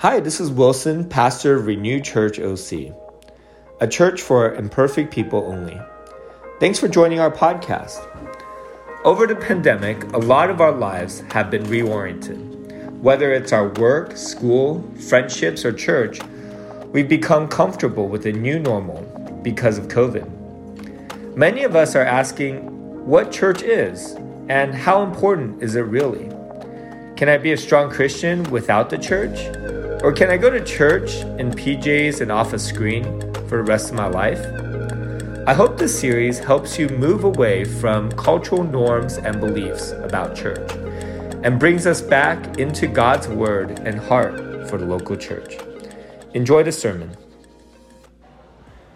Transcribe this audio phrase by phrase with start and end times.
[0.00, 2.94] Hi, this is Wilson, pastor of Renew Church OC,
[3.82, 5.78] a church for imperfect people only.
[6.58, 8.00] Thanks for joining our podcast.
[9.04, 12.90] Over the pandemic, a lot of our lives have been reoriented.
[13.02, 16.18] Whether it's our work, school, friendships, or church,
[16.94, 19.02] we've become comfortable with a new normal
[19.42, 21.36] because of COVID.
[21.36, 24.16] Many of us are asking what church is
[24.48, 26.30] and how important is it really?
[27.16, 29.59] Can I be a strong Christian without the church?
[30.02, 33.04] Or can I go to church in PJs and off a screen
[33.48, 34.40] for the rest of my life?
[35.46, 40.72] I hope this series helps you move away from cultural norms and beliefs about church
[41.44, 45.58] and brings us back into God's word and heart for the local church.
[46.32, 47.14] Enjoy the sermon.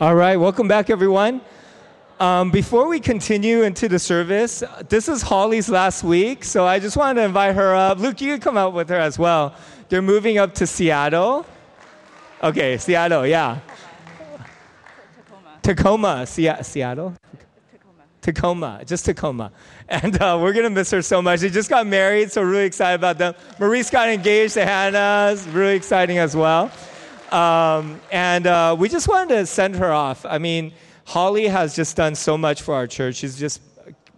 [0.01, 1.43] All right, welcome back, everyone.
[2.19, 6.97] Um, before we continue into the service, this is Holly's last week, so I just
[6.97, 7.99] wanted to invite her up.
[7.99, 9.55] Luke, you can come out with her as well.
[9.89, 11.47] They're moving up to Seattle.
[12.43, 13.61] Okay, Seattle, yeah.
[15.63, 17.15] Tacoma, Se- Seattle?
[17.73, 19.53] Tacoma, Tacoma, just Tacoma.
[19.89, 21.41] And uh, we're going to miss her so much.
[21.41, 23.35] They just got married, so really excited about them.
[23.59, 26.71] Maurice got engaged to Hannah, really exciting as well.
[27.31, 30.25] Um, and uh, we just wanted to send her off.
[30.25, 30.73] I mean,
[31.05, 33.17] Holly has just done so much for our church.
[33.17, 33.61] She's just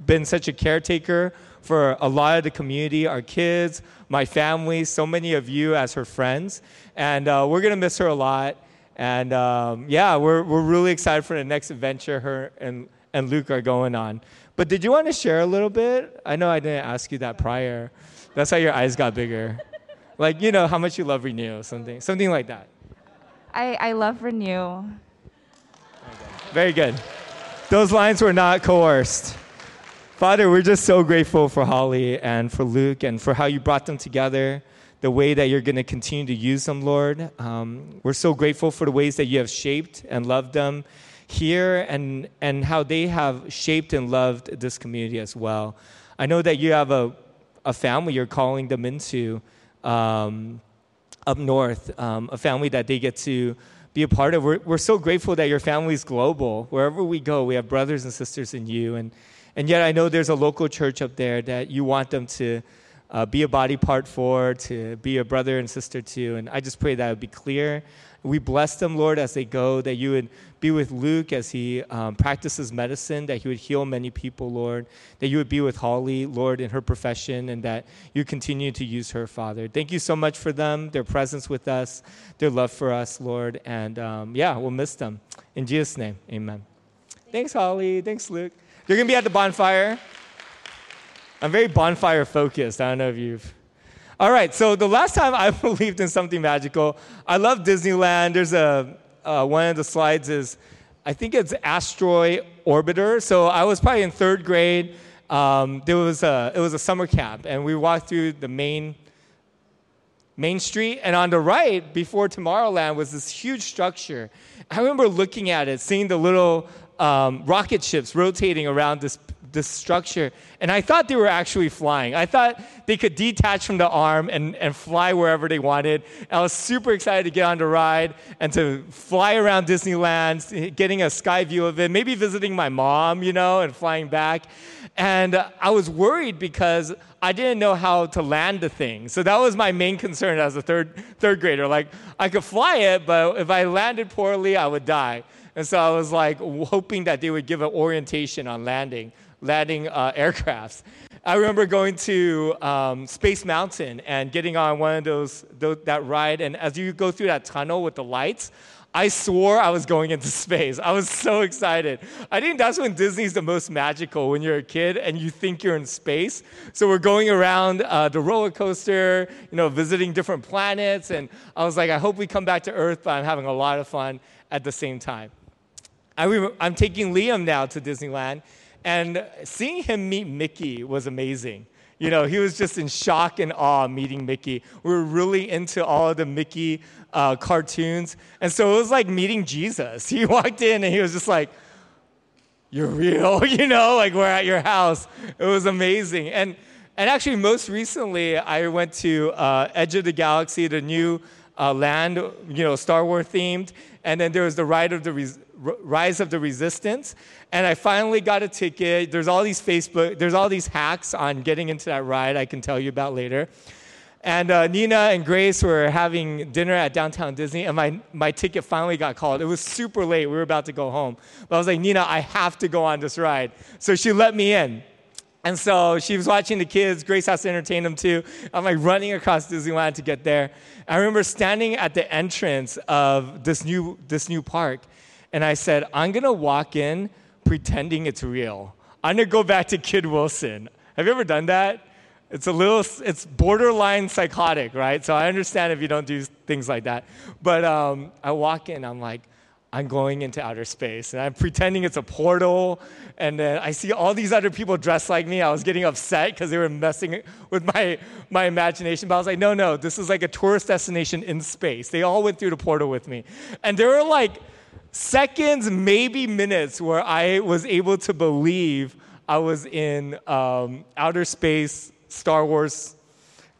[0.05, 1.33] been such a caretaker
[1.67, 5.95] for a lot of the community, our kids, my family, so many of you as
[5.95, 6.63] her friends.
[6.97, 8.57] And uh, we're going to miss her a lot.
[8.97, 13.51] And um, yeah, we're, we're really excited for the next adventure her and, and Luke
[13.51, 14.23] are going on.
[14.55, 16.21] But did you want to share a little bit?
[16.25, 17.91] I know I didn't ask you that prior.
[18.35, 19.59] That's how your eyes got bigger.
[20.19, 22.69] like, you know, how much you love Renew, something, something like that.
[23.53, 24.85] I, I love Renew.
[26.53, 26.95] Very good.
[27.69, 29.37] Those lines were not coerced.
[30.17, 33.85] Father, we're just so grateful for Holly and for Luke and for how you brought
[33.85, 34.63] them together
[35.03, 37.31] the way that you're going to continue to use them, Lord.
[37.39, 40.87] Um, we're so grateful for the ways that you have shaped and loved them
[41.27, 45.77] here and, and how they have shaped and loved this community as well.
[46.19, 47.15] I know that you have a,
[47.67, 49.43] a family you're calling them into
[49.85, 50.63] um,
[51.27, 53.55] up north, um, a family that they get to
[53.93, 54.43] be a part of.
[54.45, 56.69] We're, we're so grateful that your family is global.
[56.71, 58.95] Wherever we go, we have brothers and sisters in you.
[58.95, 59.13] And,
[59.57, 62.63] and yet I know there's a local church up there that you want them to
[63.11, 66.37] uh, be a body part for, to be a brother and sister to.
[66.37, 67.83] And I just pray that it would be clear.
[68.23, 70.29] We bless them, Lord, as they go, that you would
[70.59, 74.87] be with Luke as he um, practices medicine, that he would heal many people, Lord,
[75.21, 78.85] that you would be with Holly, Lord, in her profession, and that you continue to
[78.85, 79.69] use her, Father.
[79.69, 82.03] Thank you so much for them, their presence with us,
[82.39, 83.61] their love for us, Lord.
[83.65, 85.21] And um, yeah, we'll miss them.
[85.55, 86.67] In Jesus' name, amen.
[87.31, 88.01] Thanks, Holly.
[88.01, 88.53] Thanks, Luke.
[88.87, 89.99] You're going to be at the bonfire.
[91.43, 92.81] I'm very bonfire focused.
[92.81, 93.53] I don't know if you've.
[94.21, 98.35] All right, so the last time I believed in something magical, I love Disneyland.
[98.35, 100.57] There's a uh, one of the slides is,
[101.05, 103.21] I think it's asteroid orbiter.
[103.21, 104.95] So I was probably in third grade.
[105.29, 108.95] Um, there was a it was a summer camp, and we walked through the main
[110.37, 114.31] Main Street, and on the right, before Tomorrowland, was this huge structure.
[114.71, 116.69] I remember looking at it, seeing the little
[116.99, 119.19] um, rocket ships rotating around this
[119.57, 120.31] this structure.
[120.61, 122.15] And I thought they were actually flying.
[122.15, 126.03] I thought they could detach from the arm and, and fly wherever they wanted.
[126.31, 131.03] I was super excited to get on the ride and to fly around Disneyland, getting
[131.03, 134.45] a sky view of it, maybe visiting my mom, you know, and flying back.
[134.97, 139.09] And I was worried because I didn't know how to land the thing.
[139.09, 141.67] So that was my main concern as a third, third grader.
[141.67, 145.25] Like, I could fly it, but if I landed poorly, I would die.
[145.57, 149.89] And so I was like hoping that they would give an orientation on landing landing
[149.89, 150.83] uh, aircrafts.
[151.25, 156.05] I remember going to um, Space Mountain and getting on one of those, those, that
[156.07, 158.53] ride, and as you go through that tunnel with the lights,
[158.95, 160.79] I swore I was going into space.
[160.79, 161.99] I was so excited.
[162.31, 165.63] I think that's when Disney's the most magical when you're a kid and you think
[165.63, 166.43] you're in space.
[166.73, 171.65] So we're going around uh, the roller coaster, you know, visiting different planets, and I
[171.65, 173.89] was like, I hope we come back to Earth, but I'm having a lot of
[173.89, 174.21] fun
[174.51, 175.31] at the same time.
[176.17, 178.43] I I'm taking Liam now to Disneyland,
[178.85, 181.67] and seeing him meet Mickey was amazing.
[181.99, 184.63] You know, he was just in shock and awe meeting Mickey.
[184.83, 186.83] We were really into all of the Mickey
[187.13, 188.19] uh, cartoons.
[188.41, 190.09] And so it was like meeting Jesus.
[190.17, 191.51] He walked in and he was just like,
[192.71, 195.09] You're real, you know, like we're at your house.
[195.39, 196.29] It was amazing.
[196.29, 196.55] And,
[196.99, 201.21] and actually, most recently, I went to uh, Edge of the Galaxy, the new
[201.59, 203.73] uh, land, you know, Star Wars themed.
[204.05, 205.13] And then there was the Ride of the
[205.57, 207.15] Rise of the Resistance.
[207.53, 209.11] And I finally got a ticket.
[209.11, 212.61] There's all these Facebook, there's all these hacks on getting into that ride I can
[212.61, 213.49] tell you about later.
[214.23, 218.65] And uh, Nina and Grace were having dinner at downtown Disney, and my, my ticket
[218.65, 219.41] finally got called.
[219.41, 220.27] It was super late.
[220.27, 221.17] We were about to go home.
[221.49, 223.53] But I was like, Nina, I have to go on this ride.
[223.79, 224.83] So she let me in.
[225.45, 227.05] And so she was watching the kids.
[227.05, 228.25] Grace has to entertain them too.
[228.53, 230.51] I'm like running across Disneyland to get there.
[230.89, 234.81] I remember standing at the entrance of this new, this new park,
[235.37, 237.11] and I said, I'm gonna walk in
[237.45, 238.75] pretending it's real.
[239.05, 240.71] I'm gonna go back to Kid Wilson.
[240.97, 241.87] Have you ever done that?
[242.31, 245.05] It's a little, it's borderline psychotic, right?
[245.05, 247.05] So I understand if you don't do things like that.
[247.43, 249.29] But um, I walk in, I'm like,
[249.75, 251.13] I'm going into outer space.
[251.13, 252.81] And I'm pretending it's a portal.
[253.19, 255.43] And then I see all these other people dressed like me.
[255.43, 257.99] I was getting upset because they were messing with my,
[258.31, 259.07] my imagination.
[259.07, 261.91] But I was like, no, no, this is like a tourist destination in space.
[261.91, 263.25] They all went through the portal with me.
[263.63, 264.41] And there were like
[264.97, 268.97] seconds, maybe minutes, where I was able to believe
[269.29, 272.97] I was in um, outer space Star Wars,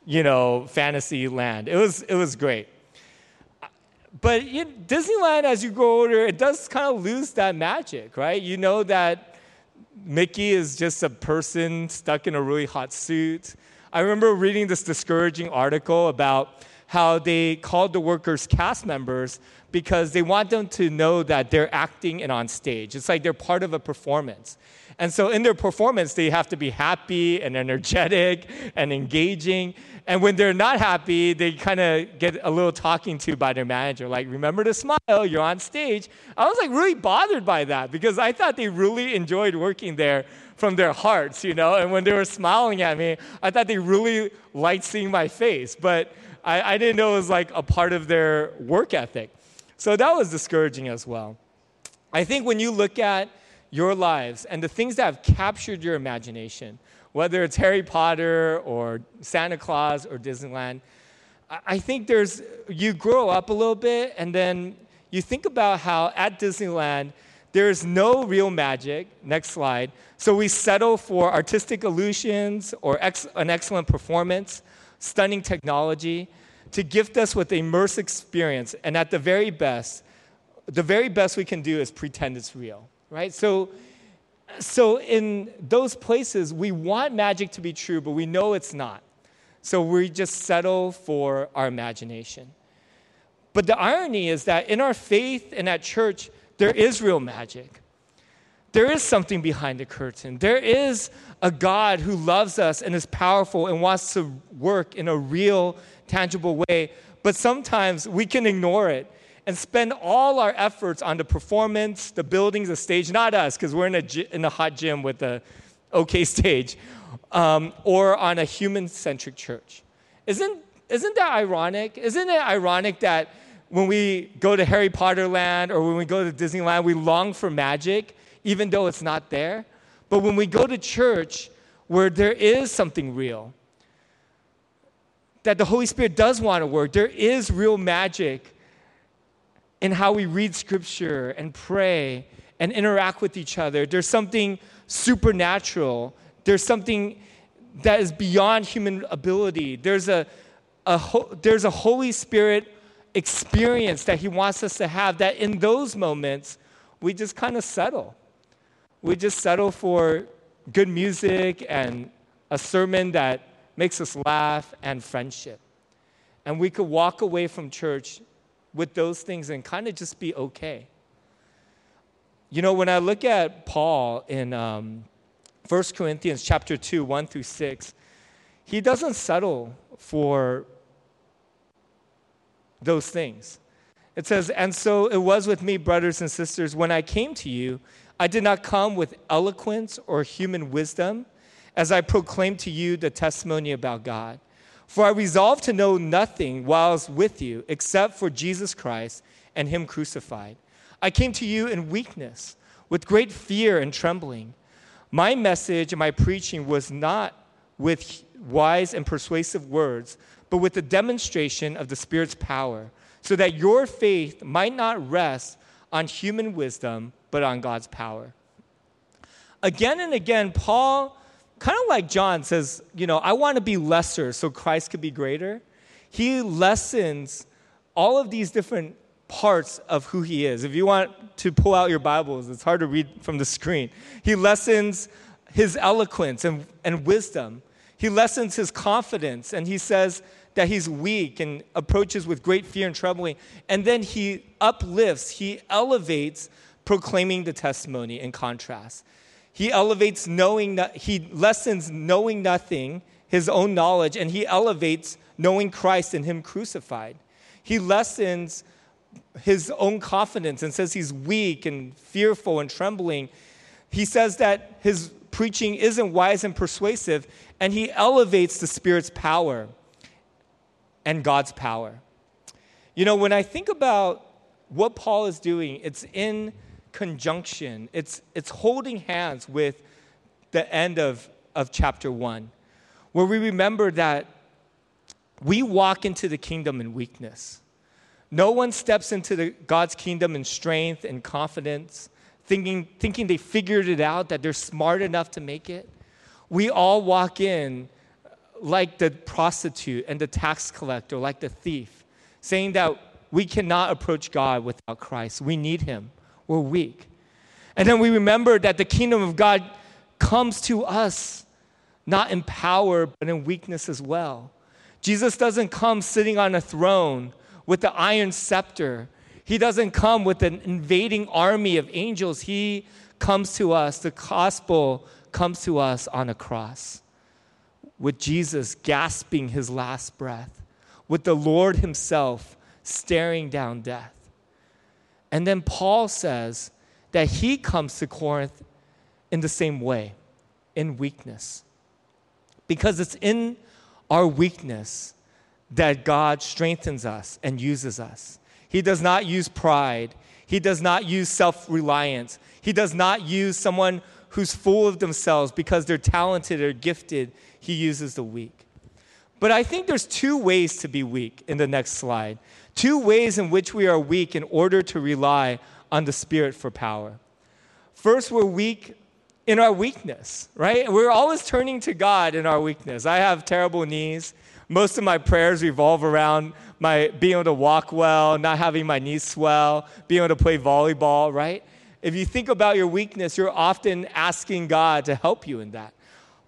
[0.07, 1.69] you know, fantasy land.
[1.69, 2.69] It was, it was great.
[4.21, 8.41] But Disneyland, as you grow older, it does kind of lose that magic, right?
[8.41, 9.37] You know that
[10.05, 13.55] Mickey is just a person stuck in a really hot suit.
[13.93, 19.41] I remember reading this discouraging article about how they called the workers cast members
[19.73, 22.95] because they want them to know that they're acting and on stage.
[22.95, 24.57] It's like they're part of a performance.
[24.99, 29.75] And so in their performance, they have to be happy and energetic and engaging.
[30.07, 33.65] And when they're not happy, they kind of get a little talking to by their
[33.65, 36.09] manager, like, remember to smile, you're on stage.
[36.37, 40.25] I was like really bothered by that because I thought they really enjoyed working there
[40.55, 41.75] from their hearts, you know?
[41.75, 45.77] And when they were smiling at me, I thought they really liked seeing my face.
[45.77, 46.15] But
[46.47, 49.35] I, I didn't know it was like a part of their work ethic.
[49.77, 51.37] So that was discouraging as well.
[52.13, 53.29] I think when you look at
[53.71, 56.79] your lives and the things that have captured your imagination,
[57.13, 60.81] whether it's Harry Potter or Santa Claus or Disneyland,
[61.67, 64.77] I think there's, you grow up a little bit and then
[65.11, 67.13] you think about how at Disneyland,
[67.53, 69.09] there's no real magic.
[69.25, 69.93] Next slide.
[70.17, 74.63] So we settle for artistic illusions or ex- an excellent performance,
[74.99, 76.29] stunning technology
[76.73, 78.75] to gift us with immersive experience.
[78.85, 80.03] And at the very best,
[80.67, 83.33] the very best we can do is pretend it's real right?
[83.33, 83.71] So,
[84.59, 89.03] so in those places, we want magic to be true, but we know it's not.
[89.63, 92.53] So we just settle for our imagination.
[93.53, 97.81] But the irony is that in our faith and at church, there is real magic.
[98.73, 100.39] There is something behind the curtain.
[100.39, 101.11] There is
[101.43, 105.77] a God who loves us and is powerful and wants to work in a real,
[106.07, 106.93] tangible way.
[107.23, 109.11] But sometimes we can ignore it
[109.47, 113.75] and spend all our efforts on the performance, the buildings, the stage, not us, because
[113.75, 115.41] we're in a, in a hot gym with a
[115.93, 116.77] okay stage,
[117.33, 119.83] um, or on a human centric church.
[120.27, 120.59] Isn't,
[120.89, 121.97] isn't that ironic?
[121.97, 123.29] Isn't it ironic that
[123.69, 127.33] when we go to Harry Potter land or when we go to Disneyland, we long
[127.33, 128.16] for magic,
[128.47, 129.67] even though it's not there?
[130.09, 131.51] But when we go to church,
[131.89, 133.53] where there is something real,
[135.43, 138.57] that the Holy Spirit does want to work, there is real magic
[139.81, 142.27] in how we read scripture and pray
[142.59, 143.85] and interact with each other.
[143.85, 146.15] There's something supernatural.
[146.45, 147.21] There's something
[147.83, 149.77] that is beyond human ability.
[149.77, 150.27] There's a,
[150.87, 151.01] a
[151.43, 152.73] there's a Holy Spirit
[153.15, 156.59] experience that He wants us to have that in those moments,
[157.01, 158.15] we just kind of settle.
[159.07, 160.27] We just settle for
[160.73, 162.11] good music and
[162.51, 165.61] a sermon that makes us laugh and friendship.
[166.45, 168.21] And we could walk away from church
[168.75, 170.89] with those things and kind of just be okay.
[172.51, 175.05] You know, when I look at Paul in um,
[175.69, 177.95] 1 Corinthians chapter 2, 1 through 6,
[178.65, 180.65] he doesn't settle for
[182.83, 183.61] those things.
[184.17, 187.49] It says, And so it was with me, brothers and sisters, when I came to
[187.49, 187.79] you,
[188.19, 191.27] I did not come with eloquence or human wisdom
[191.77, 194.41] as I proclaimed to you the testimony about God.
[194.87, 199.23] For I resolved to know nothing whilst with you except for Jesus Christ
[199.55, 200.57] and Him crucified.
[201.03, 202.57] I came to you in weakness,
[202.89, 204.55] with great fear and trembling.
[205.11, 207.35] My message and my preaching was not
[207.79, 210.17] with wise and persuasive words,
[210.49, 215.59] but with the demonstration of the Spirit's power, so that your faith might not rest
[215.93, 218.35] on human wisdom, but on God's power.
[219.63, 221.17] Again and again, Paul
[221.59, 225.01] kind of like John says, you know, I want to be lesser so Christ could
[225.01, 225.63] be greater.
[226.11, 227.47] He lessens
[227.95, 228.97] all of these different
[229.29, 230.65] parts of who he is.
[230.65, 233.91] If you want to pull out your Bibles, it's hard to read from the screen.
[234.23, 235.09] He lessens
[235.53, 237.63] his eloquence and, and wisdom.
[237.97, 240.23] He lessens his confidence, and he says
[240.55, 243.37] that he's weak and approaches with great fear and trembling.
[243.69, 246.51] And then he uplifts, he elevates
[246.87, 249.05] proclaiming the testimony in contrast.
[249.53, 255.71] He elevates knowing that he lessens knowing nothing, his own knowledge, and he elevates knowing
[255.71, 257.17] Christ and him crucified.
[257.63, 258.65] He lessens
[259.43, 263.29] his own confidence and says he's weak and fearful and trembling.
[263.91, 267.27] He says that his preaching isn't wise and persuasive,
[267.59, 269.69] and he elevates the Spirit's power
[271.05, 272.01] and God's power.
[272.95, 274.27] You know, when I think about
[274.69, 276.53] what Paul is doing, it's in
[276.97, 279.83] conjunction, it's, it's holding hands with
[280.53, 282.51] the end of, of chapter one,
[283.13, 284.27] where we remember that
[285.45, 287.61] we walk into the kingdom in weakness.
[288.31, 292.09] No one steps into the, God's kingdom in strength and confidence,
[292.47, 295.87] thinking, thinking they figured it out, that they're smart enough to make it.
[296.49, 297.91] We all walk in
[298.25, 298.31] uh,
[298.63, 302.05] like the prostitute and the tax collector, like the thief,
[302.41, 302.97] saying that
[303.31, 305.43] we cannot approach God without Christ.
[305.43, 306.11] We need Him.
[306.47, 307.07] We're weak.
[307.77, 309.63] And then we remember that the kingdom of God
[310.19, 311.45] comes to us
[312.07, 314.51] not in power, but in weakness as well.
[315.01, 317.33] Jesus doesn't come sitting on a throne
[317.67, 319.09] with the iron scepter.
[319.45, 322.43] He doesn't come with an invading army of angels.
[322.43, 322.87] He
[323.19, 327.03] comes to us, the gospel comes to us on a cross
[327.99, 330.63] with Jesus gasping his last breath,
[331.09, 334.16] with the Lord himself staring down death.
[335.37, 336.71] And then Paul says
[337.13, 338.65] that he comes to Corinth
[339.31, 340.15] in the same way,
[340.75, 341.63] in weakness.
[342.67, 343.59] Because it's in
[344.11, 345.13] our weakness
[345.73, 348.39] that God strengthens us and uses us.
[348.67, 350.15] He does not use pride.
[350.47, 352.39] He does not use self reliance.
[352.63, 354.01] He does not use someone
[354.31, 357.31] who's full of themselves because they're talented or gifted.
[357.61, 358.65] He uses the weak.
[359.39, 362.39] But I think there's two ways to be weak in the next slide.
[362.77, 365.59] Two ways in which we are weak in order to rely
[365.91, 367.19] on the Spirit for power.
[367.95, 368.95] First, we're weak
[369.47, 370.91] in our weakness, right?
[370.93, 373.07] We're always turning to God in our weakness.
[373.07, 374.35] I have terrible knees.
[374.69, 378.99] Most of my prayers revolve around my being able to walk well, not having my
[378.99, 381.65] knees swell, being able to play volleyball, right?
[382.03, 385.95] If you think about your weakness, you're often asking God to help you in that.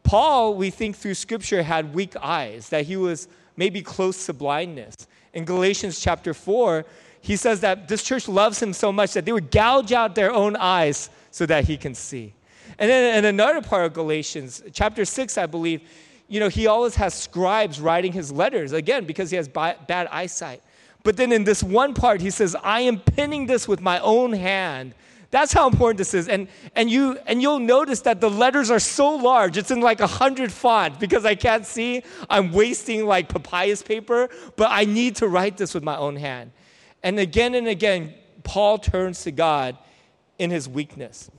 [0.03, 4.95] Paul, we think through scripture, had weak eyes, that he was maybe close to blindness.
[5.35, 6.85] In Galatians chapter 4,
[7.21, 10.33] he says that this church loves him so much that they would gouge out their
[10.33, 12.33] own eyes so that he can see.
[12.79, 15.83] And then in another part of Galatians, chapter 6, I believe,
[16.29, 20.63] you know, he always has scribes writing his letters, again, because he has bad eyesight.
[21.03, 24.33] But then in this one part, he says, I am pinning this with my own
[24.33, 24.95] hand.
[25.31, 26.29] That's how important this is.
[26.29, 29.59] And, and, you, and you'll notice that the letters are so large.
[29.59, 32.03] It's in like a 100 font because I can't see.
[32.31, 36.53] I'm wasting like papyrus paper, but I need to write this with my own hand.
[37.03, 39.77] And again and again, Paul turns to God
[40.39, 41.31] in his weakness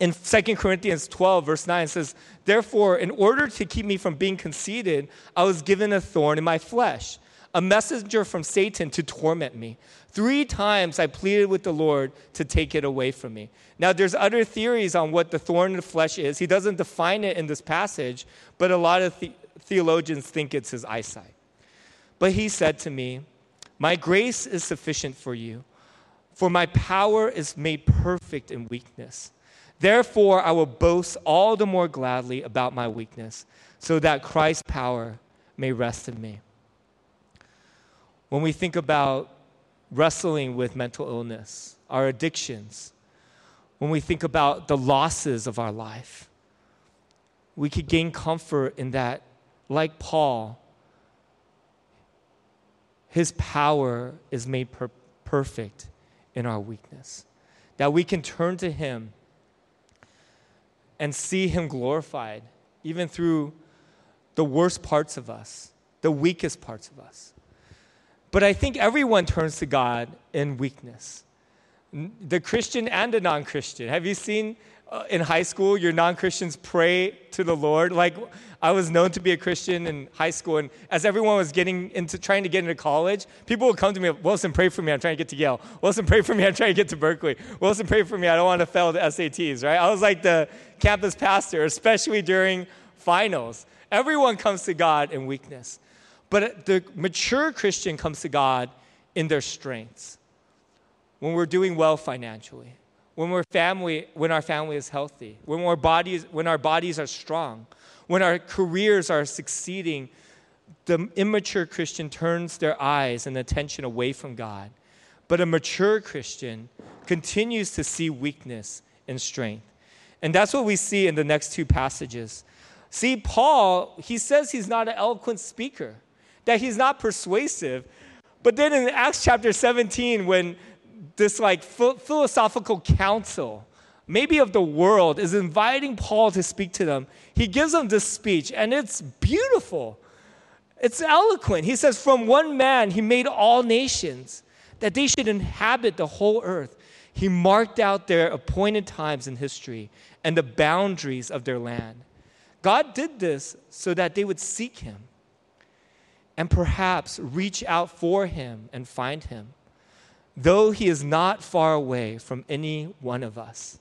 [0.00, 2.14] in 2 Corinthians 12, verse 9, it says,
[2.46, 6.44] Therefore, in order to keep me from being conceited, I was given a thorn in
[6.44, 7.18] my flesh,
[7.54, 9.76] a messenger from Satan to torment me.
[10.12, 13.48] Three times I pleaded with the Lord to take it away from me.
[13.78, 16.38] Now, there's other theories on what the thorn in the flesh is.
[16.38, 18.26] He doesn't define it in this passage,
[18.58, 21.34] but a lot of the- theologians think it's his eyesight.
[22.18, 23.20] But he said to me,
[23.78, 25.64] My grace is sufficient for you,
[26.34, 29.30] for my power is made perfect in weakness.
[29.78, 33.46] Therefore, I will boast all the more gladly about my weakness,
[33.78, 35.18] so that Christ's power
[35.56, 36.40] may rest in me.
[38.28, 39.30] When we think about
[39.90, 42.92] wrestling with mental illness, our addictions,
[43.78, 46.28] when we think about the losses of our life,
[47.56, 49.22] we could gain comfort in that,
[49.68, 50.58] like Paul,
[53.08, 54.90] his power is made per-
[55.24, 55.88] perfect
[56.34, 57.24] in our weakness.
[57.76, 59.12] That we can turn to him
[61.00, 62.42] and see Him glorified,
[62.84, 63.54] even through
[64.36, 67.32] the worst parts of us, the weakest parts of us.
[68.30, 71.24] But I think everyone turns to God in weakness.
[71.92, 73.88] The Christian and the non Christian.
[73.88, 74.56] Have you seen
[74.90, 77.90] uh, in high school your non Christians pray to the Lord?
[77.92, 78.14] Like,
[78.62, 81.90] I was known to be a Christian in high school, and as everyone was getting
[81.92, 84.92] into trying to get into college, people would come to me, Wilson, pray for me,
[84.92, 85.60] I'm trying to get to Yale.
[85.80, 87.36] Wilson, pray for me, I'm trying to get to Berkeley.
[87.58, 89.78] Wilson, pray for me, I don't want to fail the SATs, right?
[89.78, 90.46] I was like the
[90.78, 92.66] campus pastor, especially during
[92.98, 93.64] finals.
[93.90, 95.80] Everyone comes to God in weakness.
[96.30, 98.70] But the mature Christian comes to God
[99.14, 100.18] in their strengths.
[101.18, 102.72] When we're doing well financially,
[103.14, 107.06] when we're family, when our family is healthy, when our bodies, when our bodies are
[107.06, 107.66] strong,
[108.06, 110.08] when our careers are succeeding
[110.86, 114.70] the immature Christian turns their eyes and attention away from God.
[115.28, 116.68] But a mature Christian
[117.06, 119.66] continues to see weakness and strength.
[120.22, 122.44] And that's what we see in the next two passages.
[122.90, 125.96] See, Paul, he says he's not an eloquent speaker,
[126.50, 127.86] that he's not persuasive.
[128.42, 130.56] But then in Acts chapter 17, when
[131.14, 133.66] this like philosophical council,
[134.08, 138.04] maybe of the world, is inviting Paul to speak to them, he gives them this
[138.04, 140.00] speech, and it's beautiful.
[140.82, 141.66] It's eloquent.
[141.66, 144.42] He says, From one man, he made all nations,
[144.80, 146.74] that they should inhabit the whole earth.
[147.12, 149.88] He marked out their appointed times in history
[150.24, 152.02] and the boundaries of their land.
[152.62, 154.96] God did this so that they would seek him
[156.40, 159.48] and perhaps reach out for him and find him,
[160.34, 163.78] though he is not far away from any one of us.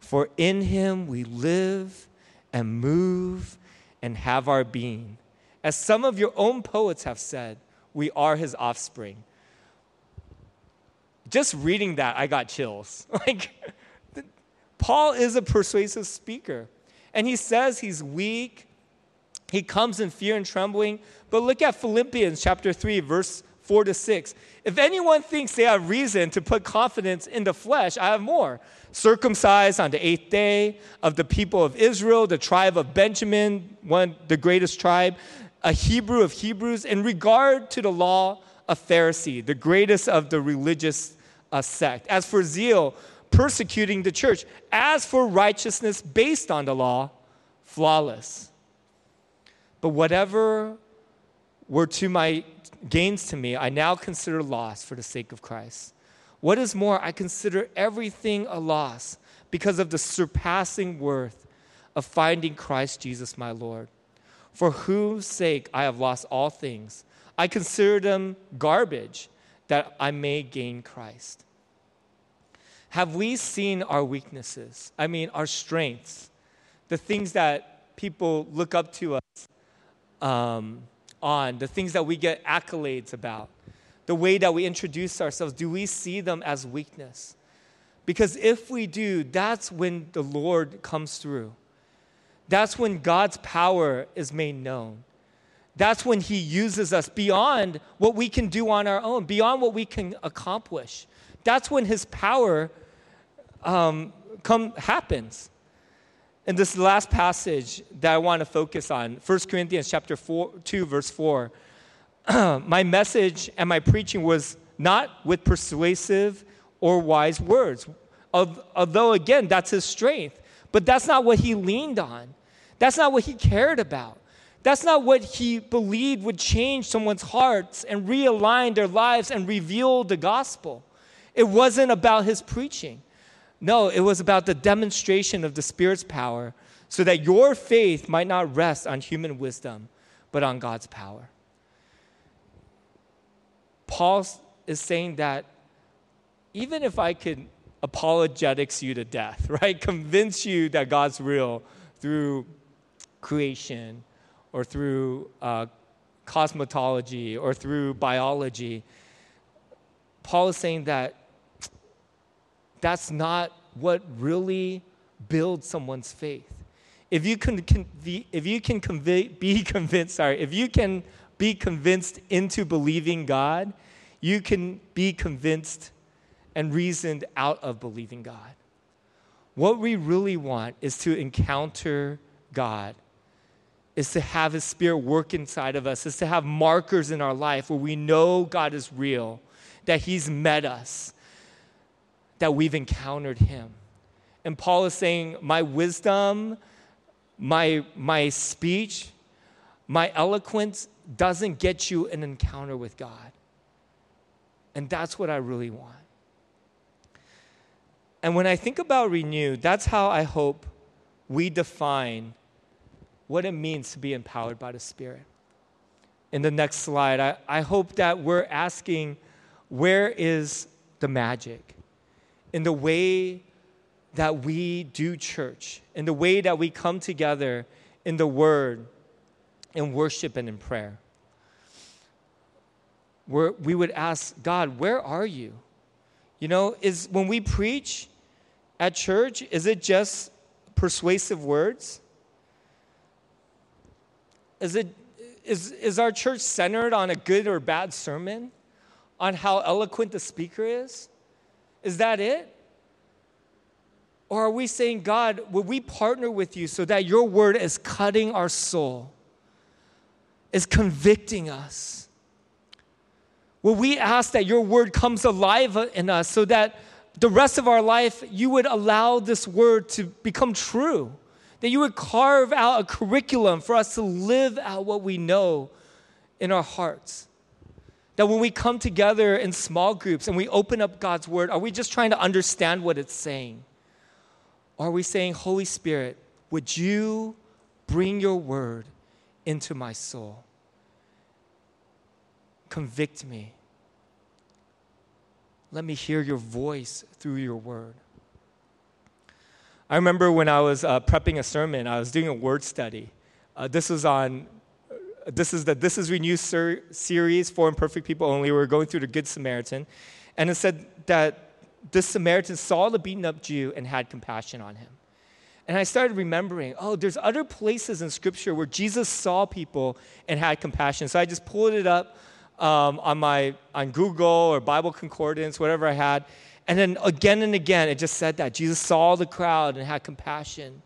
[0.00, 2.08] For in him we live
[2.52, 3.56] and move
[4.02, 5.18] and have our being.
[5.62, 7.58] As some of your own poets have said,
[7.92, 9.22] we are his offspring.
[11.30, 13.06] Just reading that, I got chills.
[13.24, 13.50] Like,
[14.78, 16.66] Paul is a persuasive speaker.
[17.14, 18.66] And he says he's weak.
[19.54, 20.98] He comes in fear and trembling.
[21.30, 24.34] But look at Philippians chapter 3, verse 4 to 6.
[24.64, 28.58] If anyone thinks they have reason to put confidence in the flesh, I have more.
[28.90, 34.16] Circumcised on the eighth day of the people of Israel, the tribe of Benjamin, one
[34.26, 35.14] the greatest tribe,
[35.62, 40.40] a Hebrew of Hebrews, in regard to the law, a Pharisee, the greatest of the
[40.40, 41.14] religious
[41.52, 42.08] uh, sect.
[42.08, 42.96] As for zeal,
[43.30, 44.46] persecuting the church.
[44.72, 47.12] As for righteousness based on the law,
[47.62, 48.50] flawless.
[49.84, 50.78] But whatever
[51.68, 52.42] were to my
[52.88, 55.92] gains to me, I now consider loss for the sake of Christ.
[56.40, 59.18] What is more, I consider everything a loss
[59.50, 61.46] because of the surpassing worth
[61.94, 63.88] of finding Christ Jesus my Lord,
[64.54, 67.04] for whose sake I have lost all things.
[67.36, 69.28] I consider them garbage
[69.68, 71.44] that I may gain Christ
[72.88, 74.92] have we seen our weaknesses?
[74.96, 76.30] I mean, our strengths,
[76.86, 79.48] the things that people look up to us
[80.24, 80.82] um,
[81.22, 83.50] on, the things that we get accolades about,
[84.06, 87.36] the way that we introduce ourselves, do we see them as weakness?
[88.06, 91.54] Because if we do, that's when the Lord comes through.
[92.48, 95.04] That's when God's power is made known.
[95.76, 99.74] That's when He uses us beyond what we can do on our own, beyond what
[99.74, 101.06] we can accomplish.
[101.42, 102.70] That's when His power
[103.62, 105.50] um, come happens.
[106.46, 110.86] And this last passage that I want to focus on, 1 Corinthians chapter 4, 2,
[110.86, 111.50] verse 4.
[112.66, 116.44] my message and my preaching was not with persuasive
[116.80, 117.86] or wise words.
[118.32, 120.40] Although, again, that's his strength.
[120.70, 122.34] But that's not what he leaned on.
[122.78, 124.18] That's not what he cared about.
[124.64, 130.04] That's not what he believed would change someone's hearts and realign their lives and reveal
[130.04, 130.84] the gospel.
[131.34, 133.02] It wasn't about his preaching.
[133.64, 136.52] No, it was about the demonstration of the Spirit's power
[136.90, 139.88] so that your faith might not rest on human wisdom,
[140.32, 141.30] but on God's power.
[143.86, 144.26] Paul
[144.66, 145.46] is saying that
[146.52, 147.46] even if I could
[147.82, 149.80] apologetics you to death, right?
[149.80, 151.62] Convince you that God's real
[152.00, 152.44] through
[153.22, 154.04] creation
[154.52, 155.64] or through uh,
[156.26, 158.84] cosmetology or through biology.
[160.22, 161.23] Paul is saying that
[162.84, 164.82] that's not what really
[165.30, 166.46] builds someone's faith.
[167.10, 167.64] If you can,
[168.04, 171.02] if you can be convinced, sorry, if you can
[171.38, 173.72] be convinced into believing God,
[174.20, 175.92] you can be convinced
[176.54, 178.54] and reasoned out of believing God.
[179.54, 182.20] What we really want is to encounter
[182.52, 182.94] God,
[183.96, 187.32] is to have His Spirit work inside of us, is to have markers in our
[187.32, 189.40] life where we know God is real,
[189.86, 191.13] that He's met us,
[192.44, 193.70] that we've encountered him.
[194.44, 196.58] And Paul is saying, My wisdom,
[197.38, 199.08] my, my speech,
[199.88, 203.32] my eloquence doesn't get you an encounter with God.
[204.74, 205.96] And that's what I really want.
[208.22, 210.66] And when I think about renew, that's how I hope
[211.30, 212.34] we define
[213.26, 215.22] what it means to be empowered by the Spirit.
[216.30, 219.16] In the next slide, I, I hope that we're asking
[219.70, 220.68] where is
[221.00, 221.74] the magic?
[222.54, 223.42] In the way
[224.14, 227.66] that we do church, in the way that we come together
[228.04, 228.86] in the Word,
[229.74, 230.96] in worship, and in prayer.
[233.26, 235.52] Where we would ask God, where are you?
[236.38, 238.08] You know, is when we preach
[238.78, 240.30] at church, is it just
[240.76, 242.00] persuasive words?
[244.60, 244.94] Is it
[245.44, 248.52] is, is our church centered on a good or bad sermon?
[249.18, 251.08] On how eloquent the speaker is?
[251.84, 252.50] Is that it?
[254.28, 257.78] Or are we saying, God, would we partner with you so that your word is
[257.78, 259.12] cutting our soul,
[260.52, 262.08] is convicting us?
[263.62, 266.76] Will we ask that your word comes alive in us so that
[267.20, 271.12] the rest of our life you would allow this word to become true?
[271.60, 275.70] That you would carve out a curriculum for us to live out what we know
[276.40, 277.28] in our hearts?
[278.16, 281.58] That when we come together in small groups and we open up God's word, are
[281.58, 283.64] we just trying to understand what it's saying?
[284.76, 286.16] Or are we saying, Holy Spirit,
[286.50, 287.36] would you
[287.86, 288.86] bring your word
[289.44, 290.44] into my soul?
[292.68, 293.52] Convict me.
[295.72, 297.94] Let me hear your voice through your word.
[299.90, 303.10] I remember when I was uh, prepping a sermon, I was doing a word study.
[303.56, 304.46] Uh, this was on,
[305.26, 308.50] this is the This is Renew ser- series for imperfect people only.
[308.50, 309.86] We are going through the Good Samaritan.
[310.36, 311.50] And it said that
[311.92, 314.88] this Samaritan saw the beaten up Jew and had compassion on him.
[315.66, 319.96] And I started remembering, oh, there's other places in Scripture where Jesus saw people
[320.28, 321.08] and had compassion.
[321.08, 322.16] So I just pulled it up
[322.58, 326.24] um, on my on Google or Bible Concordance, whatever I had,
[326.68, 330.04] and then again and again it just said that Jesus saw the crowd and had
[330.04, 330.82] compassion.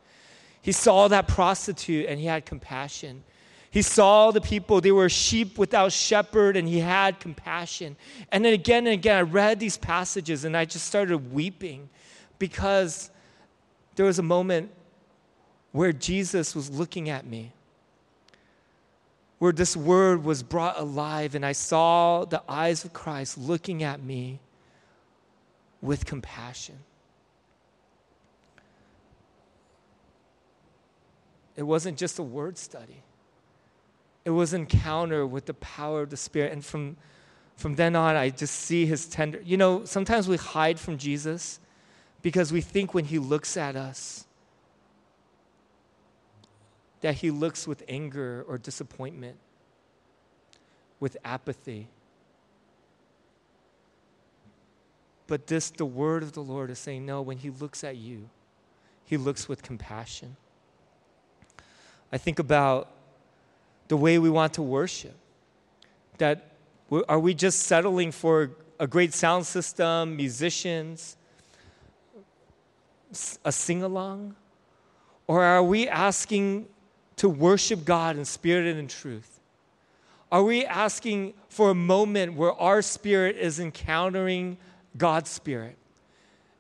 [0.62, 3.24] He saw that prostitute and he had compassion.
[3.71, 7.97] He saw the people, they were sheep without shepherd, and he had compassion.
[8.33, 11.91] And then again and again, I read these passages and I just started weeping
[12.39, 13.11] because
[13.97, 14.71] there was a moment
[15.73, 17.53] where Jesus was looking at me,
[19.39, 24.03] where this word was brought alive, and I saw the eyes of Christ looking at
[24.03, 24.41] me
[25.83, 26.79] with compassion.
[31.55, 33.03] It wasn't just a word study
[34.29, 36.53] it was encounter with the power of the Spirit.
[36.53, 36.99] And from,
[37.57, 39.41] from then on, I just see his tender.
[39.43, 41.61] You know, sometimes we hide from Jesus
[42.21, 44.27] because we think when he looks at us,
[47.01, 49.38] that he looks with anger or disappointment,
[51.01, 51.88] with apathy.
[55.27, 58.29] But this, the word of the Lord is saying, no, when he looks at you,
[59.07, 60.37] he looks with compassion.
[62.12, 62.91] I think about
[63.88, 65.14] the way we want to worship.
[66.18, 66.53] That
[67.09, 71.16] are we just settling for a great sound system, musicians,
[73.44, 74.37] a sing along?
[75.27, 76.66] Or are we asking
[77.16, 79.40] to worship God in spirit and in truth?
[80.31, 84.59] Are we asking for a moment where our spirit is encountering
[84.96, 85.77] God's spirit?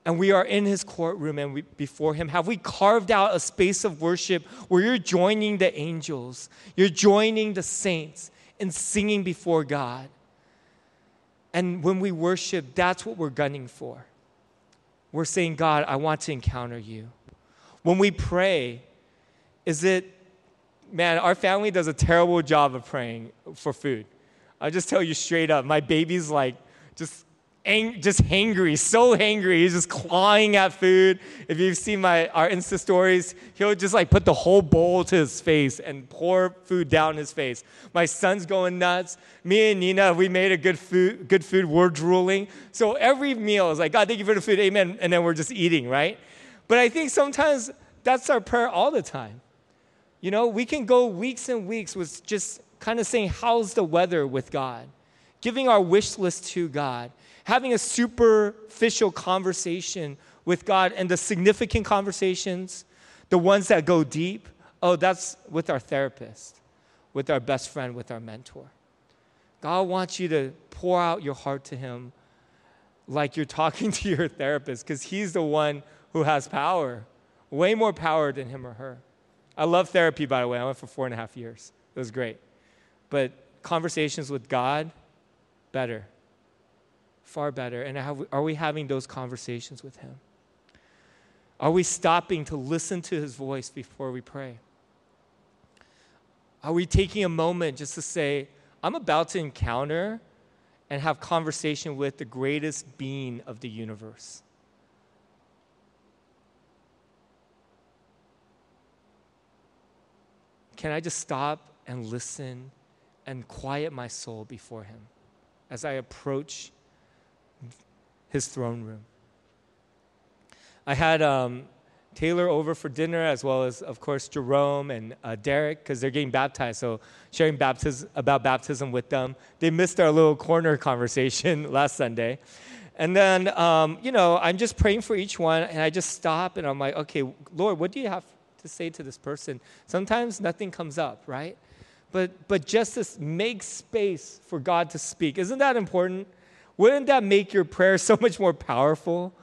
[0.08, 3.38] And we are in his courtroom and we, before him, have we carved out a
[3.38, 9.64] space of worship where you're joining the angels, you're joining the saints in singing before
[9.64, 10.08] God?
[11.52, 14.06] And when we worship, that's what we're gunning for.
[15.12, 17.10] We're saying, God, I want to encounter you.
[17.82, 18.80] When we pray,
[19.66, 20.10] is it,
[20.90, 24.06] man, our family does a terrible job of praying for food.
[24.58, 26.56] I'll just tell you straight up, my baby's like,
[26.96, 27.26] just
[27.68, 29.62] ang- just hangry, so hangry.
[29.62, 31.20] He's just clawing at food.
[31.46, 35.16] If you've seen my our Insta stories, he'll just like put the whole bowl to
[35.16, 37.62] his face and pour food down his face.
[37.92, 39.18] My son's going nuts.
[39.44, 41.66] Me and Nina, we made a good food, good food.
[41.66, 42.48] We're drooling.
[42.72, 44.98] So every meal is like, God, thank you for the food, Amen.
[45.00, 46.18] And then we're just eating, right?
[46.66, 47.70] But I think sometimes
[48.02, 49.40] that's our prayer all the time.
[50.20, 53.84] You know, we can go weeks and weeks with just kind of saying, How's the
[53.84, 54.88] weather with God?
[55.40, 57.12] Giving our wish list to God
[57.48, 62.84] having a superficial conversation with God and the significant conversations,
[63.30, 64.50] the ones that go deep,
[64.82, 66.60] oh, that's with our therapist,
[67.14, 68.70] with our best friend, with our mentor.
[69.62, 72.12] God wants you to pour out your heart to Him
[73.06, 75.82] like you're talking to your therapist because He's the one
[76.12, 77.06] who has power,
[77.48, 78.98] way more power than him or her.
[79.56, 80.58] I love therapy, by the way.
[80.58, 82.36] I went for four and a half years, it was great.
[83.08, 83.32] But
[83.62, 84.90] conversations with God,
[85.72, 86.04] better
[87.28, 87.82] far better.
[87.82, 87.98] And
[88.32, 90.14] are we having those conversations with Him?
[91.60, 94.58] Are we stopping to listen to His voice before we pray?
[96.64, 98.48] Are we taking a moment just to say,
[98.82, 100.20] I'm about to encounter
[100.88, 104.42] and have conversation with the greatest being of the universe?
[110.76, 112.70] Can I just stop and listen
[113.26, 115.00] and quiet my soul before Him
[115.70, 116.72] as I approach
[118.28, 119.04] his throne room.
[120.86, 121.64] I had um,
[122.14, 126.10] Taylor over for dinner, as well as, of course, Jerome and uh, Derek, because they're
[126.10, 126.80] getting baptized.
[126.80, 129.36] So, sharing baptism, about baptism with them.
[129.60, 132.38] They missed our little corner conversation last Sunday.
[132.96, 136.56] And then, um, you know, I'm just praying for each one, and I just stop
[136.56, 137.22] and I'm like, okay,
[137.54, 138.24] Lord, what do you have
[138.62, 139.60] to say to this person?
[139.86, 141.56] Sometimes nothing comes up, right?
[142.10, 145.38] But, but just to make space for God to speak.
[145.38, 146.26] Isn't that important?
[146.78, 149.34] Wouldn't that make your prayer so much more powerful,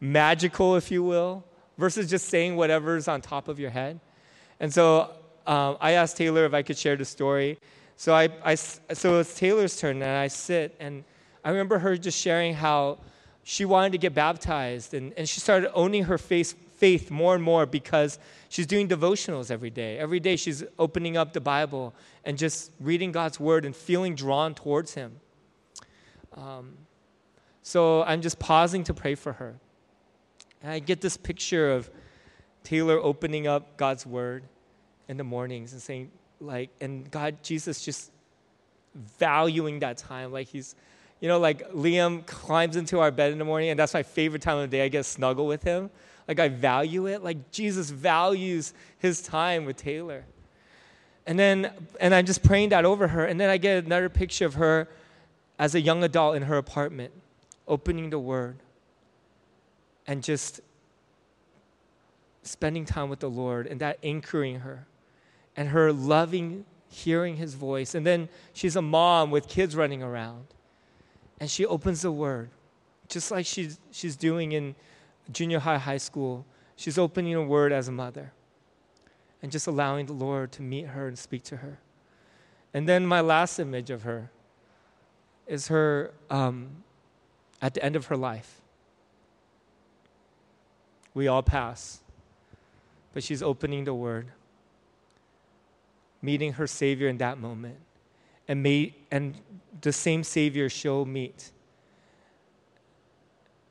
[0.00, 1.44] magical, if you will?
[1.78, 4.00] versus just saying whatever's on top of your head.
[4.60, 5.10] And so
[5.46, 7.58] um, I asked Taylor if I could share the story.
[7.96, 11.04] So, I, I, so it's Taylor's turn, and I sit, and
[11.44, 12.98] I remember her just sharing how
[13.44, 17.42] she wanted to get baptized, and, and she started owning her faith, faith more and
[17.42, 19.98] more because she's doing devotionals every day.
[19.98, 24.54] Every day she's opening up the Bible and just reading God's word and feeling drawn
[24.54, 25.16] towards Him.
[26.36, 26.74] Um,
[27.62, 29.54] so I'm just pausing to pray for her.
[30.62, 31.90] And I get this picture of
[32.64, 34.44] Taylor opening up God's word
[35.08, 38.10] in the mornings and saying, like, and God, Jesus just
[38.94, 40.32] valuing that time.
[40.32, 40.74] Like he's,
[41.20, 44.42] you know, like Liam climbs into our bed in the morning, and that's my favorite
[44.42, 44.84] time of the day.
[44.84, 45.90] I get to snuggle with him.
[46.28, 47.22] Like I value it.
[47.22, 50.24] Like Jesus values his time with Taylor.
[51.26, 51.70] And then,
[52.00, 53.24] and I'm just praying that over her.
[53.24, 54.88] And then I get another picture of her
[55.58, 57.12] as a young adult in her apartment,
[57.66, 58.58] opening the word
[60.06, 60.60] and just
[62.42, 64.86] spending time with the Lord and that anchoring her
[65.56, 67.94] and her loving hearing his voice.
[67.94, 70.46] And then she's a mom with kids running around.
[71.40, 72.50] And she opens the word,
[73.08, 74.74] just like she's, she's doing in
[75.32, 76.44] junior high, high school.
[76.76, 78.32] She's opening a word as a mother
[79.42, 81.78] and just allowing the Lord to meet her and speak to her.
[82.74, 84.30] And then my last image of her
[85.46, 86.84] is her um,
[87.62, 88.60] at the end of her life.
[91.14, 92.00] We all pass.
[93.14, 94.26] But she's opening the word,
[96.20, 97.76] meeting her Savior in that moment.
[98.48, 99.36] And, may, and
[99.80, 101.52] the same Savior she'll meet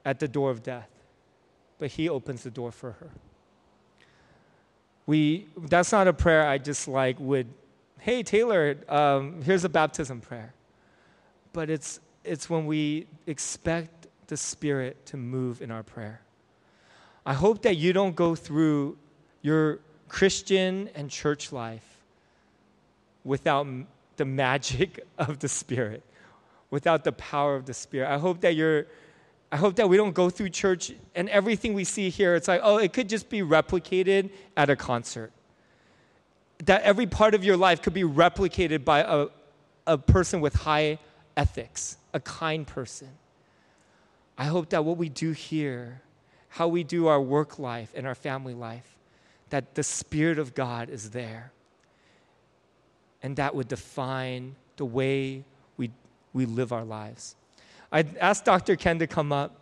[0.06, 0.90] at the door of death.
[1.78, 3.10] But He opens the door for her.
[5.08, 7.48] We, that's not a prayer I just like would,
[8.00, 10.54] hey, Taylor, um, here's a baptism prayer.
[11.52, 16.22] But it's, it's when we expect the Spirit to move in our prayer.
[17.26, 18.98] I hope that you don't go through
[19.42, 22.02] your Christian and church life
[23.24, 23.68] without
[24.18, 26.04] the magic of the Spirit,
[26.70, 28.10] without the power of the Spirit.
[28.10, 28.86] I hope that you're.
[29.54, 32.62] I hope that we don't go through church and everything we see here, it's like,
[32.64, 35.34] oh, it could just be replicated at a concert.
[36.64, 39.28] That every part of your life could be replicated by a,
[39.86, 41.00] a person with high
[41.36, 43.10] ethics, a kind person.
[44.38, 46.02] I hope that what we do here
[46.52, 48.98] how we do our work life and our family life,
[49.52, 51.54] that the Spirit of God is there.
[53.24, 55.46] And that would define the way
[55.78, 55.92] we,
[56.34, 57.36] we live our lives.
[57.90, 58.76] I asked Dr.
[58.76, 59.56] Ken to come up,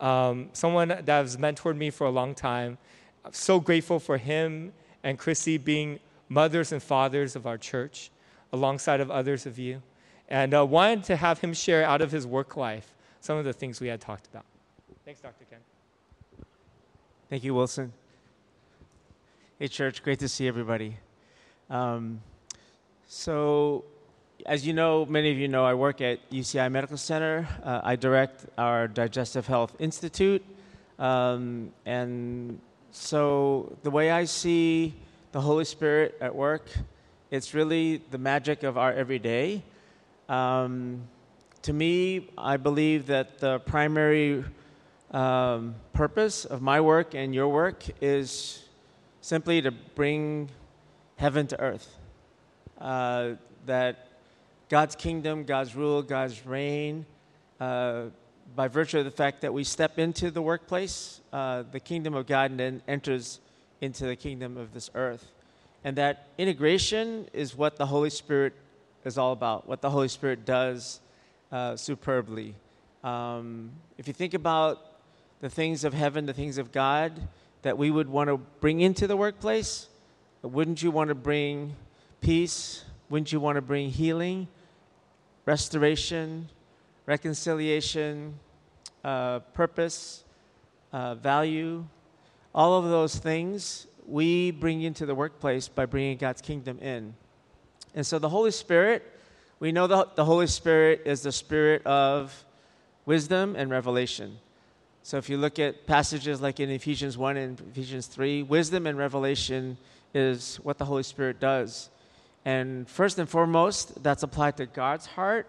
[0.00, 2.78] um, someone that has mentored me for a long time.
[3.24, 4.72] I'm so grateful for him
[5.04, 8.10] and Chrissy being mothers and fathers of our church,
[8.52, 9.82] alongside of others of you.
[10.28, 13.52] And uh, wanted to have him share out of his work life some of the
[13.52, 14.44] things we had talked about.
[15.04, 15.44] Thanks, Dr.
[15.50, 15.58] Ken.
[17.28, 17.92] Thank you, Wilson.
[19.58, 20.96] Hey, church, great to see everybody.
[21.70, 22.20] Um,
[23.06, 23.84] so,
[24.46, 27.48] as you know, many of you know, I work at UCI Medical Center.
[27.62, 30.44] Uh, I direct our Digestive Health Institute.
[30.98, 32.58] Um, and
[32.90, 34.94] so, the way I see
[35.32, 36.66] the Holy Spirit at work,
[37.30, 39.62] it's really the magic of our everyday.
[40.28, 41.02] Um,
[41.62, 44.44] to me, I believe that the primary
[45.10, 48.64] um, purpose of my work and your work is
[49.20, 50.48] simply to bring
[51.16, 51.98] heaven to earth.
[52.78, 53.32] Uh,
[53.66, 54.08] that
[54.68, 57.06] God's kingdom, God's rule, God's reign,
[57.60, 58.04] uh,
[58.56, 62.26] by virtue of the fact that we step into the workplace, uh, the kingdom of
[62.26, 63.40] God then enters
[63.80, 65.32] into the kingdom of this earth.
[65.82, 68.54] And that integration is what the Holy Spirit
[69.04, 71.00] is all about, what the Holy Spirit does
[71.52, 72.54] uh, superbly.
[73.02, 74.78] Um, if you think about
[75.40, 77.12] the things of heaven, the things of God
[77.62, 79.88] that we would want to bring into the workplace?
[80.42, 81.76] Wouldn't you want to bring
[82.20, 82.84] peace?
[83.10, 84.48] Wouldn't you want to bring healing,
[85.46, 86.48] restoration,
[87.06, 88.38] reconciliation,
[89.02, 90.24] uh, purpose,
[90.92, 91.84] uh, value?
[92.54, 97.14] All of those things we bring into the workplace by bringing God's kingdom in.
[97.94, 99.02] And so the Holy Spirit,
[99.60, 102.44] we know that the Holy Spirit is the spirit of
[103.06, 104.38] wisdom and revelation.
[105.02, 108.98] So if you look at passages like in Ephesians 1 and Ephesians 3, wisdom and
[108.98, 109.76] revelation
[110.14, 111.90] is what the Holy Spirit does.
[112.44, 115.46] And first and foremost, that's applied to God's heart.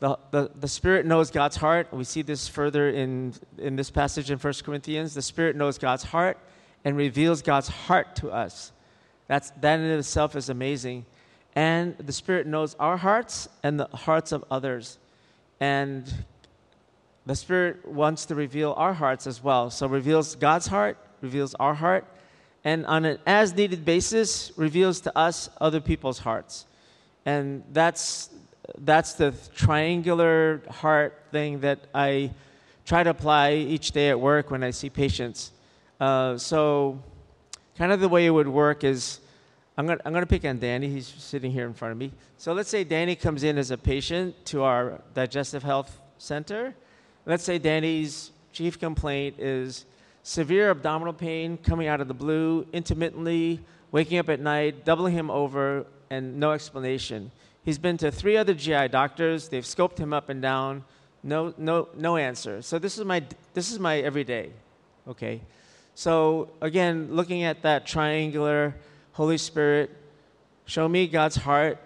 [0.00, 1.92] The, the, the Spirit knows God's heart.
[1.92, 5.14] We see this further in, in this passage in 1 Corinthians.
[5.14, 6.38] The Spirit knows God's heart
[6.84, 8.72] and reveals God's heart to us.
[9.28, 11.06] That's, that in itself is amazing.
[11.54, 14.98] And the Spirit knows our hearts and the hearts of others.
[15.60, 16.12] And
[17.26, 19.70] the Spirit wants to reveal our hearts as well.
[19.70, 22.06] So reveals God's heart, reveals our heart,
[22.64, 26.66] and on an as needed basis, reveals to us other people's hearts.
[27.26, 28.30] And that's,
[28.78, 32.30] that's the triangular heart thing that I
[32.84, 35.52] try to apply each day at work when I see patients.
[36.00, 37.02] Uh, so,
[37.76, 39.20] kind of the way it would work is
[39.76, 40.88] I'm going, to, I'm going to pick on Danny.
[40.88, 42.12] He's sitting here in front of me.
[42.38, 46.74] So, let's say Danny comes in as a patient to our digestive health center
[47.26, 49.86] Let's say Danny's chief complaint is
[50.22, 53.60] severe abdominal pain coming out of the blue, intermittently,
[53.92, 57.30] waking up at night, doubling him over, and no explanation.
[57.64, 59.48] He's been to three other GI doctors.
[59.48, 60.84] They've scoped him up and down.
[61.22, 62.60] No, no, no answer.
[62.60, 63.22] So this is my
[63.54, 64.50] this is my everyday.
[65.08, 65.40] Okay.
[65.94, 68.74] So again, looking at that triangular
[69.14, 69.90] Holy Spirit,
[70.66, 71.78] show me God's heart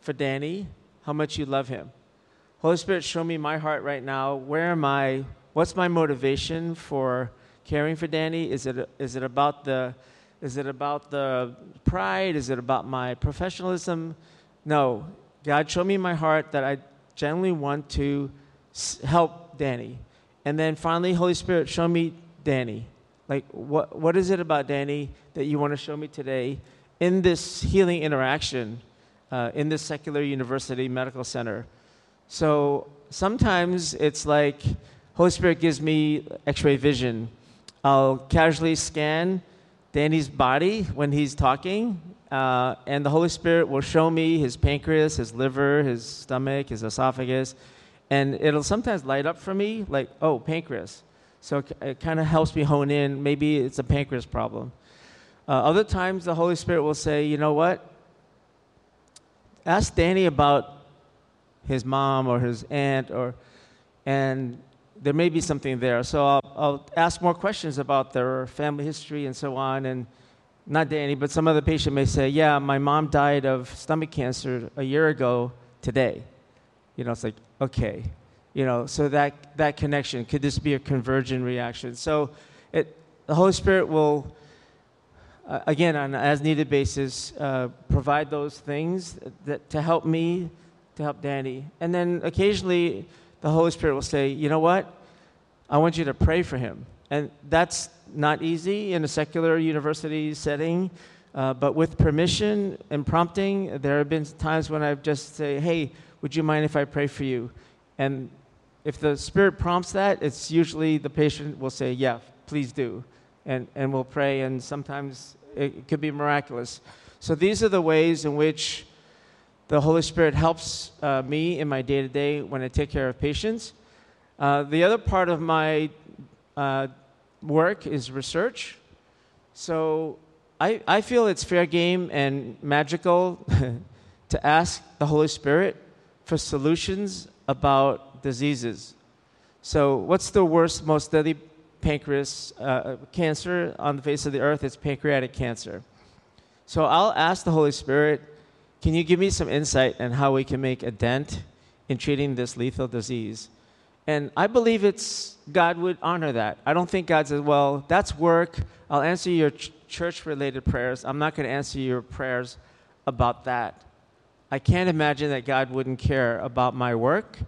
[0.00, 0.66] for Danny,
[1.02, 1.92] how much you love him.
[2.58, 4.34] Holy Spirit, show me my heart right now.
[4.34, 5.24] Where am I?
[5.52, 7.30] What's my motivation for
[7.64, 8.50] caring for Danny?
[8.50, 9.94] Is it, is it about the
[10.42, 12.34] is it about the pride?
[12.34, 14.16] Is it about my professionalism?
[14.64, 15.06] No.
[15.44, 16.78] God, show me my heart that I
[17.14, 18.30] genuinely want to
[19.04, 19.98] help Danny.
[20.44, 22.12] And then finally, Holy Spirit, show me
[22.44, 22.86] Danny.
[23.28, 26.58] Like, what, what is it about Danny that you want to show me today
[27.00, 28.80] in this healing interaction
[29.32, 31.66] uh, in this secular university medical center?
[32.28, 34.62] So sometimes it's like
[35.14, 37.28] Holy Spirit gives me x-ray vision.
[37.82, 39.42] I'll casually scan
[39.92, 45.16] Danny's body when he's talking, uh, and the Holy Spirit will show me his pancreas,
[45.16, 47.54] his liver, his stomach, his esophagus,
[48.10, 51.02] and it'll sometimes light up for me like, oh, pancreas.
[51.46, 53.22] So it kind of helps me hone in.
[53.22, 54.72] Maybe it's a pancreas problem.
[55.46, 57.88] Uh, other times, the Holy Spirit will say, you know what?
[59.64, 60.88] Ask Danny about
[61.68, 63.36] his mom or his aunt or
[64.04, 64.60] and
[65.00, 66.02] there may be something there.
[66.02, 69.86] So I'll, I'll, ask more questions about their family history and so on.
[69.86, 70.08] And
[70.66, 74.68] not Danny, but some other patient may say, "Yeah, my mom died of stomach cancer
[74.76, 76.24] a year ago today."
[76.96, 78.02] You know, it's like, okay,
[78.56, 81.94] you know, so that that connection could this be a conversion reaction?
[81.94, 82.30] So,
[82.72, 84.34] it, the Holy Spirit will.
[85.46, 90.50] Uh, again, on an as needed basis, uh, provide those things that, to help me
[90.96, 91.66] to help Danny.
[91.80, 93.06] And then occasionally
[93.42, 94.92] the Holy Spirit will say, you know what?
[95.70, 96.86] I want you to pray for him.
[97.10, 100.90] And that's not easy in a secular university setting.
[101.34, 105.92] Uh, but with permission and prompting, there have been times when I've just say, hey,
[106.22, 107.50] would you mind if I pray for you?
[107.98, 108.30] And
[108.86, 113.02] if the Spirit prompts that, it's usually the patient will say, yeah, please do.
[113.44, 116.80] And, and we'll pray, and sometimes it could be miraculous.
[117.18, 118.86] So these are the ways in which
[119.66, 123.08] the Holy Spirit helps uh, me in my day to day when I take care
[123.08, 123.72] of patients.
[124.38, 125.90] Uh, the other part of my
[126.56, 126.86] uh,
[127.42, 128.78] work is research.
[129.52, 130.16] So
[130.60, 133.44] I, I feel it's fair game and magical
[134.28, 135.74] to ask the Holy Spirit
[136.24, 138.94] for solutions about diseases.
[139.62, 141.36] So, what's the worst, most deadly
[141.80, 144.62] pancreas uh, cancer on the face of the earth?
[144.64, 145.82] It's pancreatic cancer.
[146.66, 148.22] So, I'll ask the Holy Spirit
[148.82, 151.42] can you give me some insight on how we can make a dent
[151.88, 153.48] in treating this lethal disease?
[154.06, 156.58] And I believe it's God would honor that.
[156.64, 158.58] I don't think God says, well, that's work.
[158.88, 161.04] I'll answer your ch- church related prayers.
[161.04, 162.56] I'm not going to answer your prayers
[163.06, 163.82] about that.
[164.50, 167.38] I can't imagine that God wouldn't care about my work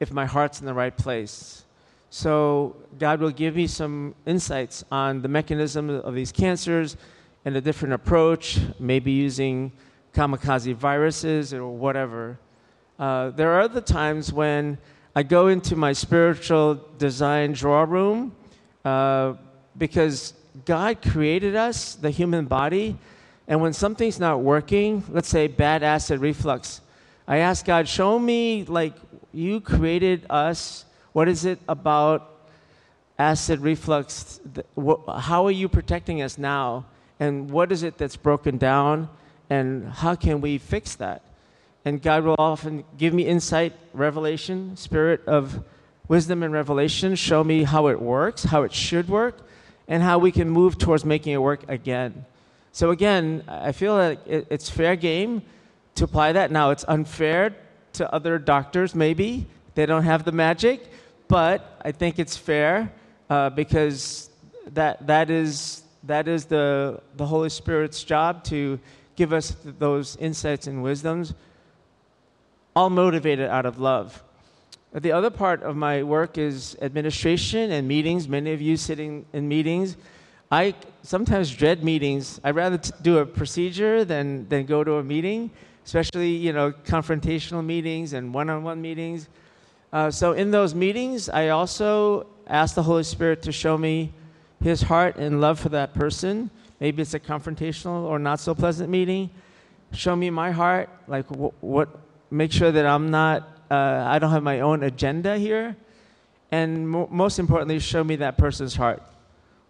[0.00, 1.64] if my heart's in the right place.
[2.10, 6.96] So, God will give me some insights on the mechanism of these cancers
[7.44, 9.72] and a different approach, maybe using
[10.14, 12.38] kamikaze viruses or whatever.
[12.98, 14.78] Uh, there are other times when
[15.14, 18.34] I go into my spiritual design drawer room
[18.84, 19.34] uh,
[19.76, 22.96] because God created us, the human body,
[23.46, 26.80] and when something's not working, let's say bad acid reflux,
[27.26, 28.94] I ask God, show me, like,
[29.32, 30.84] you created us.
[31.12, 32.30] What is it about
[33.18, 34.40] acid reflux?
[35.08, 36.86] How are you protecting us now?
[37.20, 39.08] And what is it that's broken down?
[39.50, 41.22] and how can we fix that?
[41.84, 45.64] And God will often give me insight, revelation, spirit of
[46.06, 47.14] wisdom and revelation.
[47.14, 49.38] Show me how it works, how it should work,
[49.86, 52.26] and how we can move towards making it work again.
[52.72, 55.42] So, again, I feel like it's fair game
[55.94, 56.50] to apply that.
[56.50, 57.56] Now, it's unfair
[57.98, 59.46] to other doctors, maybe.
[59.74, 60.90] They don't have the magic,
[61.28, 62.92] but I think it's fair
[63.30, 64.30] uh, because
[64.72, 68.80] that, that is, that is the, the Holy Spirit's job to
[69.14, 71.34] give us those insights and wisdoms,
[72.74, 74.22] all motivated out of love.
[74.92, 78.26] The other part of my work is administration and meetings.
[78.26, 79.96] Many of you sitting in meetings.
[80.50, 82.40] I sometimes dread meetings.
[82.42, 85.50] I'd rather t- do a procedure than, than go to a meeting,
[85.88, 89.26] especially you know confrontational meetings and one-on-one meetings.
[89.90, 94.12] Uh, so in those meetings, I also ask the Holy Spirit to show me
[94.62, 96.50] His heart and love for that person.
[96.78, 99.30] Maybe it's a confrontational or not so pleasant meeting.
[99.92, 101.88] Show me my heart, like wh- what.
[102.30, 103.48] Make sure that I'm not.
[103.70, 105.74] Uh, I don't have my own agenda here,
[106.52, 109.02] and mo- most importantly, show me that person's heart.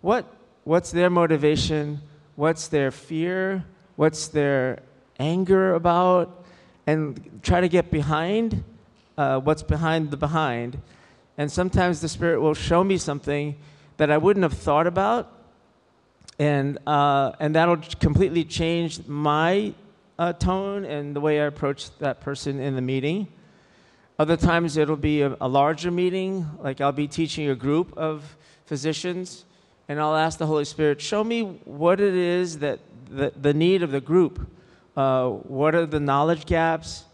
[0.00, 0.24] What
[0.64, 2.00] what's their motivation,
[2.34, 3.64] what's their fear,
[3.94, 4.80] what's their
[5.18, 6.44] anger about,
[6.86, 8.64] and try to get behind
[9.18, 10.80] uh, what's behind the behind.
[11.36, 13.56] And sometimes the Spirit will show me something
[13.96, 15.30] that I wouldn't have thought about,
[16.38, 19.74] and, uh, and that'll completely change my
[20.18, 23.28] uh, tone and the way I approach that person in the meeting.
[24.18, 28.36] Other times it'll be a, a larger meeting, like I'll be teaching a group of
[28.66, 29.44] physicians
[29.88, 33.82] and I'll ask the Holy Spirit, show me what it is that the, the need
[33.82, 34.46] of the group.
[34.98, 37.04] Uh, what are the knowledge gaps?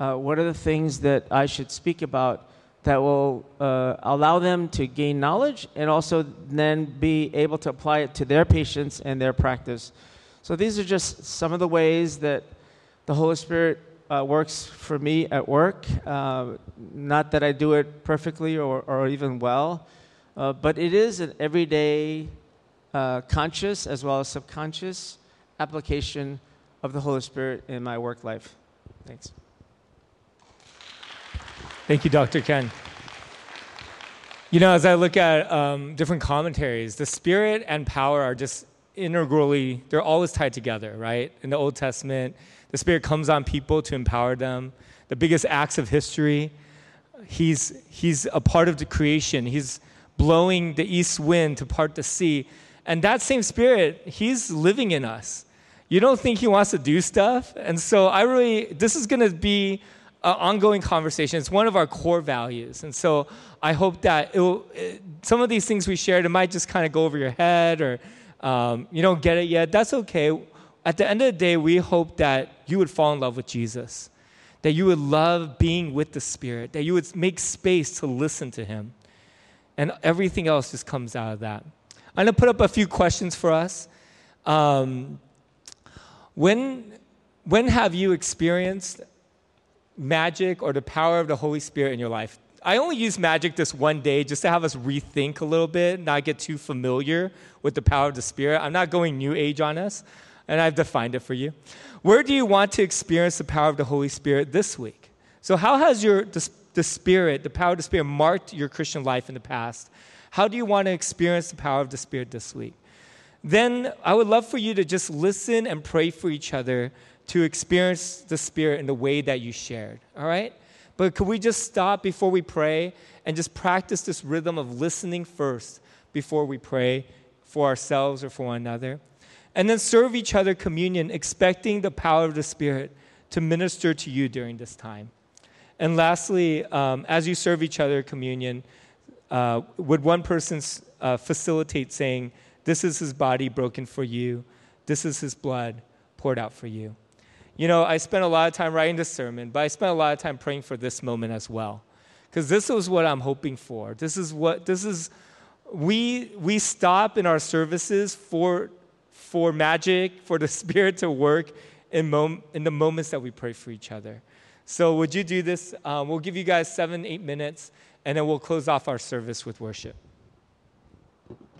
[0.00, 2.48] Uh, what are the things that I should speak about
[2.84, 7.98] that will uh, allow them to gain knowledge and also then be able to apply
[7.98, 9.92] it to their patients and their practice?
[10.40, 12.44] So these are just some of the ways that
[13.04, 13.78] the Holy Spirit
[14.08, 15.84] uh, works for me at work.
[16.06, 16.52] Uh,
[16.94, 19.86] not that I do it perfectly or, or even well.
[20.34, 22.26] But it is an everyday,
[22.94, 25.18] conscious as well as subconscious
[25.60, 26.40] application
[26.84, 28.54] of the Holy Spirit in my work life.
[29.06, 29.32] Thanks.
[31.88, 32.40] Thank you, Dr.
[32.40, 32.70] Ken.
[34.50, 38.66] You know, as I look at um, different commentaries, the Spirit and power are just
[38.94, 41.32] integrally, they're always tied together, right?
[41.42, 42.36] In the Old Testament,
[42.70, 44.72] the Spirit comes on people to empower them.
[45.08, 46.52] The biggest acts of history,
[47.26, 49.46] He's, he's a part of the creation.
[49.46, 49.80] He's
[50.16, 52.46] blowing the east wind to part the sea.
[52.86, 55.43] And that same spirit, he's living in us.
[55.88, 57.52] You don't think he wants to do stuff?
[57.56, 59.82] And so I really, this is going to be
[60.22, 61.38] an ongoing conversation.
[61.38, 62.82] It's one of our core values.
[62.82, 63.26] And so
[63.62, 66.92] I hope that it, some of these things we shared, it might just kind of
[66.92, 68.00] go over your head or
[68.40, 69.70] um, you don't get it yet.
[69.70, 70.38] That's okay.
[70.84, 73.46] At the end of the day, we hope that you would fall in love with
[73.46, 74.10] Jesus,
[74.62, 78.50] that you would love being with the Spirit, that you would make space to listen
[78.52, 78.92] to Him.
[79.76, 81.64] And everything else just comes out of that.
[82.16, 83.88] I'm going to put up a few questions for us.
[84.46, 85.18] Um,
[86.34, 86.92] when,
[87.44, 89.00] when have you experienced
[89.96, 92.38] magic or the power of the Holy Spirit in your life?
[92.62, 96.00] I only use magic this one day just to have us rethink a little bit,
[96.00, 97.30] not get too familiar
[97.62, 98.60] with the power of the Spirit.
[98.60, 100.02] I'm not going new age on us,
[100.48, 101.52] and I've defined it for you.
[102.00, 105.10] Where do you want to experience the power of the Holy Spirit this week?
[105.42, 109.28] So, how has your the Spirit, the power of the Spirit, marked your Christian life
[109.28, 109.90] in the past?
[110.30, 112.74] How do you want to experience the power of the Spirit this week?
[113.44, 116.90] Then I would love for you to just listen and pray for each other
[117.26, 120.54] to experience the Spirit in the way that you shared, all right?
[120.96, 122.94] But could we just stop before we pray
[123.26, 125.80] and just practice this rhythm of listening first
[126.12, 127.06] before we pray
[127.42, 128.98] for ourselves or for one another?
[129.54, 132.96] And then serve each other communion, expecting the power of the Spirit
[133.30, 135.10] to minister to you during this time.
[135.78, 138.64] And lastly, um, as you serve each other communion,
[139.30, 140.60] uh, would one person
[141.00, 142.32] uh, facilitate saying,
[142.64, 144.44] This is his body broken for you,
[144.86, 145.82] this is his blood
[146.16, 146.96] poured out for you?
[147.56, 149.94] You know, I spent a lot of time writing this sermon, but I spent a
[149.94, 151.82] lot of time praying for this moment as well.
[152.28, 153.94] Because this is what I'm hoping for.
[153.94, 155.10] This is what, this is,
[155.72, 158.70] we, we stop in our services for,
[159.12, 161.52] for magic, for the Spirit to work
[161.92, 164.20] in, mom, in the moments that we pray for each other.
[164.66, 165.74] So, would you do this?
[165.84, 167.70] Um, we'll give you guys seven, eight minutes,
[168.04, 169.94] and then we'll close off our service with worship.